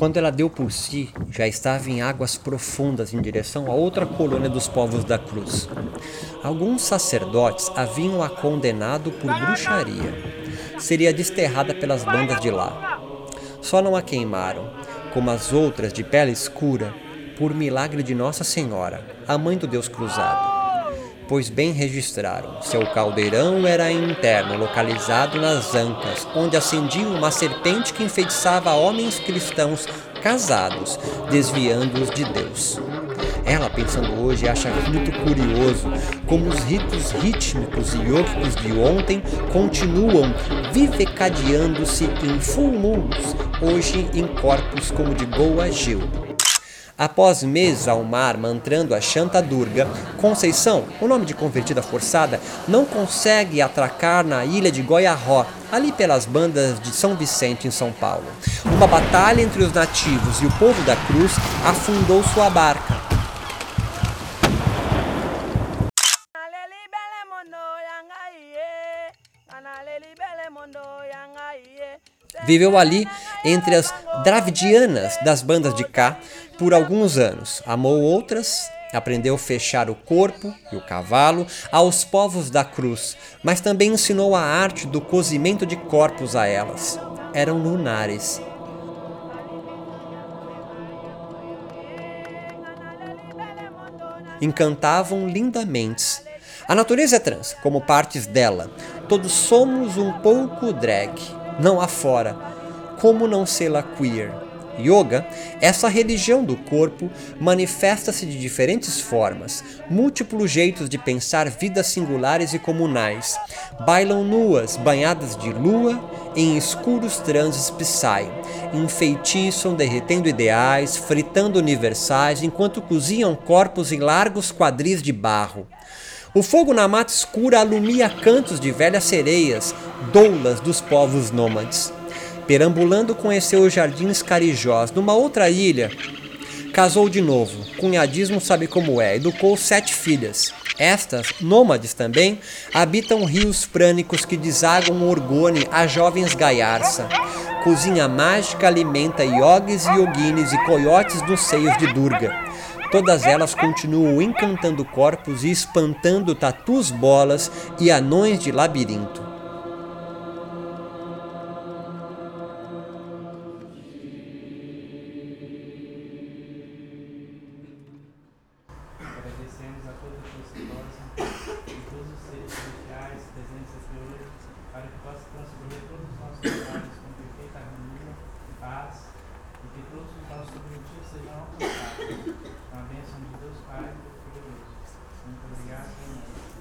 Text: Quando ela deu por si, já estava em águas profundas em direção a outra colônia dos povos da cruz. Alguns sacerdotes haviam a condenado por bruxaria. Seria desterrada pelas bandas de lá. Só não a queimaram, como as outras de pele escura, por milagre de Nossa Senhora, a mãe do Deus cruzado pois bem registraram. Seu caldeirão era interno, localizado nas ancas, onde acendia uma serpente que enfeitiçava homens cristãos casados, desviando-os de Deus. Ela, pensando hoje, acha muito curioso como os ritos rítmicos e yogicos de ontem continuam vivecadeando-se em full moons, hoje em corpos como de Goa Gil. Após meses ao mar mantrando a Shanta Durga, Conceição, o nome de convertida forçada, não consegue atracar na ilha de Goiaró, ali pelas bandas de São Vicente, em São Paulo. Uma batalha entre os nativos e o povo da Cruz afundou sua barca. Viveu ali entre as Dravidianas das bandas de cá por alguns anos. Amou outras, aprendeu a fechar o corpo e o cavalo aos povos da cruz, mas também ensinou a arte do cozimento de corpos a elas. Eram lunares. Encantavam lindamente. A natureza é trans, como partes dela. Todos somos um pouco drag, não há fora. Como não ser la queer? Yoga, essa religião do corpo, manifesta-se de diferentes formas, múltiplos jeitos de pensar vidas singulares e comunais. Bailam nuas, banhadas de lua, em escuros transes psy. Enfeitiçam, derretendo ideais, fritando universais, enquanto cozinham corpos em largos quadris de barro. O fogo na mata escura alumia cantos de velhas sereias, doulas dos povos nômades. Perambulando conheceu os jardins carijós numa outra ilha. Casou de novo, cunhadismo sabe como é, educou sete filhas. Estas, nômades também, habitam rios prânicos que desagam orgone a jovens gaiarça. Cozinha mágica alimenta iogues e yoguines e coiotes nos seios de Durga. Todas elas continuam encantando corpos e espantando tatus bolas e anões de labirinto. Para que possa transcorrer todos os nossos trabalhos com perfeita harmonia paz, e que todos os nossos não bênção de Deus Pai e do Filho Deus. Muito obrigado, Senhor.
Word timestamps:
Quando 0.00 0.16
ela 0.16 0.32
deu 0.32 0.48
por 0.48 0.72
si, 0.72 1.10
já 1.30 1.46
estava 1.46 1.90
em 1.90 2.00
águas 2.00 2.38
profundas 2.38 3.12
em 3.12 3.20
direção 3.20 3.70
a 3.70 3.74
outra 3.74 4.06
colônia 4.06 4.48
dos 4.48 4.66
povos 4.66 5.04
da 5.04 5.18
cruz. 5.18 5.68
Alguns 6.42 6.80
sacerdotes 6.80 7.70
haviam 7.76 8.22
a 8.22 8.30
condenado 8.30 9.12
por 9.12 9.30
bruxaria. 9.30 10.14
Seria 10.78 11.12
desterrada 11.12 11.74
pelas 11.74 12.02
bandas 12.02 12.40
de 12.40 12.50
lá. 12.50 12.98
Só 13.60 13.82
não 13.82 13.94
a 13.94 14.00
queimaram, 14.00 14.72
como 15.12 15.30
as 15.30 15.52
outras 15.52 15.92
de 15.92 16.02
pele 16.02 16.32
escura, 16.32 16.94
por 17.36 17.52
milagre 17.52 18.02
de 18.02 18.14
Nossa 18.14 18.42
Senhora, 18.42 19.04
a 19.28 19.36
mãe 19.36 19.58
do 19.58 19.66
Deus 19.66 19.86
cruzado 19.86 20.59
pois 21.30 21.48
bem 21.48 21.70
registraram. 21.70 22.60
Seu 22.60 22.84
caldeirão 22.88 23.64
era 23.64 23.88
interno, 23.92 24.56
localizado 24.56 25.40
nas 25.40 25.76
ancas, 25.76 26.26
onde 26.34 26.56
acendia 26.56 27.06
uma 27.06 27.30
serpente 27.30 27.94
que 27.94 28.02
enfeitiçava 28.02 28.72
homens 28.72 29.20
cristãos 29.20 29.86
casados, 30.20 30.98
desviando-os 31.30 32.10
de 32.10 32.24
Deus. 32.24 32.80
Ela, 33.46 33.70
pensando 33.70 34.20
hoje, 34.20 34.48
acha 34.48 34.70
muito 34.88 35.12
curioso 35.20 35.88
como 36.26 36.48
os 36.48 36.58
ritos 36.64 37.12
rítmicos 37.12 37.94
e 37.94 37.98
yogicos 37.98 38.56
de 38.56 38.72
ontem 38.72 39.22
continuam 39.52 40.34
vivecadeando-se 40.72 42.06
em 42.24 42.40
full 42.40 42.72
moons, 42.72 43.36
hoje 43.62 44.10
em 44.14 44.26
corpos 44.26 44.90
como 44.90 45.14
de 45.14 45.26
Goa 45.26 45.70
Gil. 45.70 46.00
Após 47.00 47.42
meses 47.42 47.88
ao 47.88 48.04
mar 48.04 48.36
mantrando 48.36 48.94
a 48.94 49.00
Shanta 49.00 49.40
Durga, 49.40 49.88
Conceição, 50.18 50.84
o 51.00 51.08
nome 51.08 51.24
de 51.24 51.32
convertida 51.32 51.80
forçada, 51.80 52.38
não 52.68 52.84
consegue 52.84 53.62
atracar 53.62 54.22
na 54.22 54.44
ilha 54.44 54.70
de 54.70 54.82
Goiaró, 54.82 55.46
ali 55.72 55.92
pelas 55.92 56.26
bandas 56.26 56.78
de 56.78 56.90
São 56.90 57.16
Vicente, 57.16 57.66
em 57.66 57.70
São 57.70 57.90
Paulo. 57.90 58.26
Uma 58.66 58.86
batalha 58.86 59.40
entre 59.40 59.64
os 59.64 59.72
nativos 59.72 60.42
e 60.42 60.44
o 60.44 60.52
povo 60.58 60.82
da 60.82 60.94
Cruz 60.94 61.32
afundou 61.64 62.22
sua 62.22 62.50
barca. 62.50 63.00
Viveu 72.44 72.76
ali 72.78 73.06
entre 73.44 73.74
as 73.74 73.92
Dravidianas 74.24 75.18
das 75.24 75.42
bandas 75.42 75.74
de 75.74 75.84
cá 75.84 76.18
por 76.58 76.74
alguns 76.74 77.16
anos. 77.16 77.62
Amou 77.66 78.00
outras, 78.00 78.70
aprendeu 78.92 79.34
a 79.34 79.38
fechar 79.38 79.88
o 79.88 79.94
corpo 79.94 80.54
e 80.72 80.76
o 80.76 80.80
cavalo 80.80 81.46
aos 81.70 82.04
povos 82.04 82.50
da 82.50 82.64
cruz, 82.64 83.16
mas 83.42 83.60
também 83.60 83.92
ensinou 83.92 84.34
a 84.34 84.42
arte 84.42 84.86
do 84.86 85.00
cozimento 85.00 85.64
de 85.64 85.76
corpos 85.76 86.36
a 86.36 86.46
elas. 86.46 86.98
Eram 87.32 87.58
lunares. 87.58 88.40
Encantavam 94.40 95.28
lindamente. 95.28 96.22
A 96.66 96.74
natureza 96.74 97.16
é 97.16 97.18
trans, 97.18 97.54
como 97.62 97.80
partes 97.80 98.26
dela. 98.26 98.70
Todos 99.08 99.32
somos 99.32 99.96
um 99.96 100.12
pouco 100.20 100.72
drag, 100.72 101.12
não 101.60 101.80
há 101.80 101.86
fora. 101.86 102.36
Como 103.00 103.26
não 103.26 103.44
ser 103.46 103.68
la 103.68 103.82
queer? 103.82 104.32
Yoga, 104.78 105.26
essa 105.60 105.88
religião 105.88 106.42
do 106.42 106.56
corpo, 106.56 107.10
manifesta-se 107.38 108.24
de 108.24 108.38
diferentes 108.38 108.98
formas, 108.98 109.62
múltiplos 109.90 110.50
jeitos 110.50 110.88
de 110.88 110.96
pensar 110.96 111.50
vidas 111.50 111.88
singulares 111.88 112.54
e 112.54 112.58
comunais. 112.58 113.38
Bailam 113.84 114.24
nuas, 114.24 114.76
banhadas 114.76 115.36
de 115.36 115.52
lua, 115.52 116.02
em 116.34 116.56
escuros 116.56 117.18
transes 117.18 117.68
psy. 117.70 118.26
Enfeitiçam, 118.72 119.74
derretendo 119.74 120.28
ideais, 120.28 120.96
fritando 120.96 121.58
universais, 121.58 122.42
enquanto 122.42 122.80
cozinham 122.80 123.34
corpos 123.34 123.92
em 123.92 123.98
largos 123.98 124.50
quadris 124.50 125.02
de 125.02 125.12
barro. 125.12 125.66
O 126.32 126.44
fogo 126.44 126.72
na 126.72 126.86
mata 126.86 127.12
escura 127.12 127.58
alumia 127.58 128.08
cantos 128.08 128.60
de 128.60 128.70
velhas 128.70 129.02
sereias, 129.02 129.74
doulas 130.12 130.60
dos 130.60 130.80
povos 130.80 131.32
nômades. 131.32 131.92
Perambulando 132.46 133.16
conheceu 133.16 133.62
os 133.62 133.72
jardins 133.72 134.22
carijós 134.22 134.92
numa 134.92 135.12
outra 135.12 135.50
ilha. 135.50 135.90
Casou 136.72 137.08
de 137.08 137.20
novo, 137.20 137.66
cunhadismo 137.78 138.40
sabe 138.40 138.68
como 138.68 139.00
é, 139.00 139.16
educou 139.16 139.56
sete 139.56 139.92
filhas. 139.92 140.54
Estas, 140.78 141.34
nômades 141.40 141.94
também, 141.94 142.38
habitam 142.72 143.24
rios 143.24 143.66
prânicos 143.66 144.24
que 144.24 144.36
desagam 144.36 145.02
orgone 145.08 145.66
a 145.72 145.84
jovens 145.88 146.32
gaiarça. 146.32 147.08
Cozinha 147.64 148.06
mágica 148.06 148.68
alimenta 148.68 149.24
iogues 149.24 149.84
e 149.84 149.90
yoguines 149.90 150.52
e 150.52 150.64
coiotes 150.64 151.20
nos 151.22 151.40
seios 151.40 151.76
de 151.76 151.92
Durga. 151.92 152.32
Todas 152.90 153.24
elas 153.24 153.54
continuam 153.54 154.20
encantando 154.20 154.84
corpos 154.84 155.44
e 155.44 155.50
espantando 155.50 156.34
tatus 156.34 156.90
bolas 156.90 157.48
e 157.78 157.88
anões 157.88 158.40
de 158.40 158.50
labirinto. 158.50 159.22
Para 174.72 174.82
que 174.82 174.98
possa 174.98 175.24
transcorrer 175.34 175.82
todos 175.88 176.06
os 176.10 176.18
nossos 176.20 176.40
trabalhos 176.40 176.94
com 177.02 177.10
perfeita 177.22 177.58
harmonia 177.58 178.14
paz, 178.60 179.10
e 179.64 179.68
que 179.74 179.82
todos 179.90 180.10
os 180.10 180.28
nossos 180.28 180.69
não 181.30 182.82
bênção 182.82 183.20
de 183.20 183.36
Deus 183.38 183.58
Pai 183.66 183.84
e 183.84 183.96
do 183.96 184.10
Filho 184.24 184.42
Deus. 184.46 184.90
Muito 185.26 185.44
obrigado, 185.52 185.88
Senhor. 185.96 186.59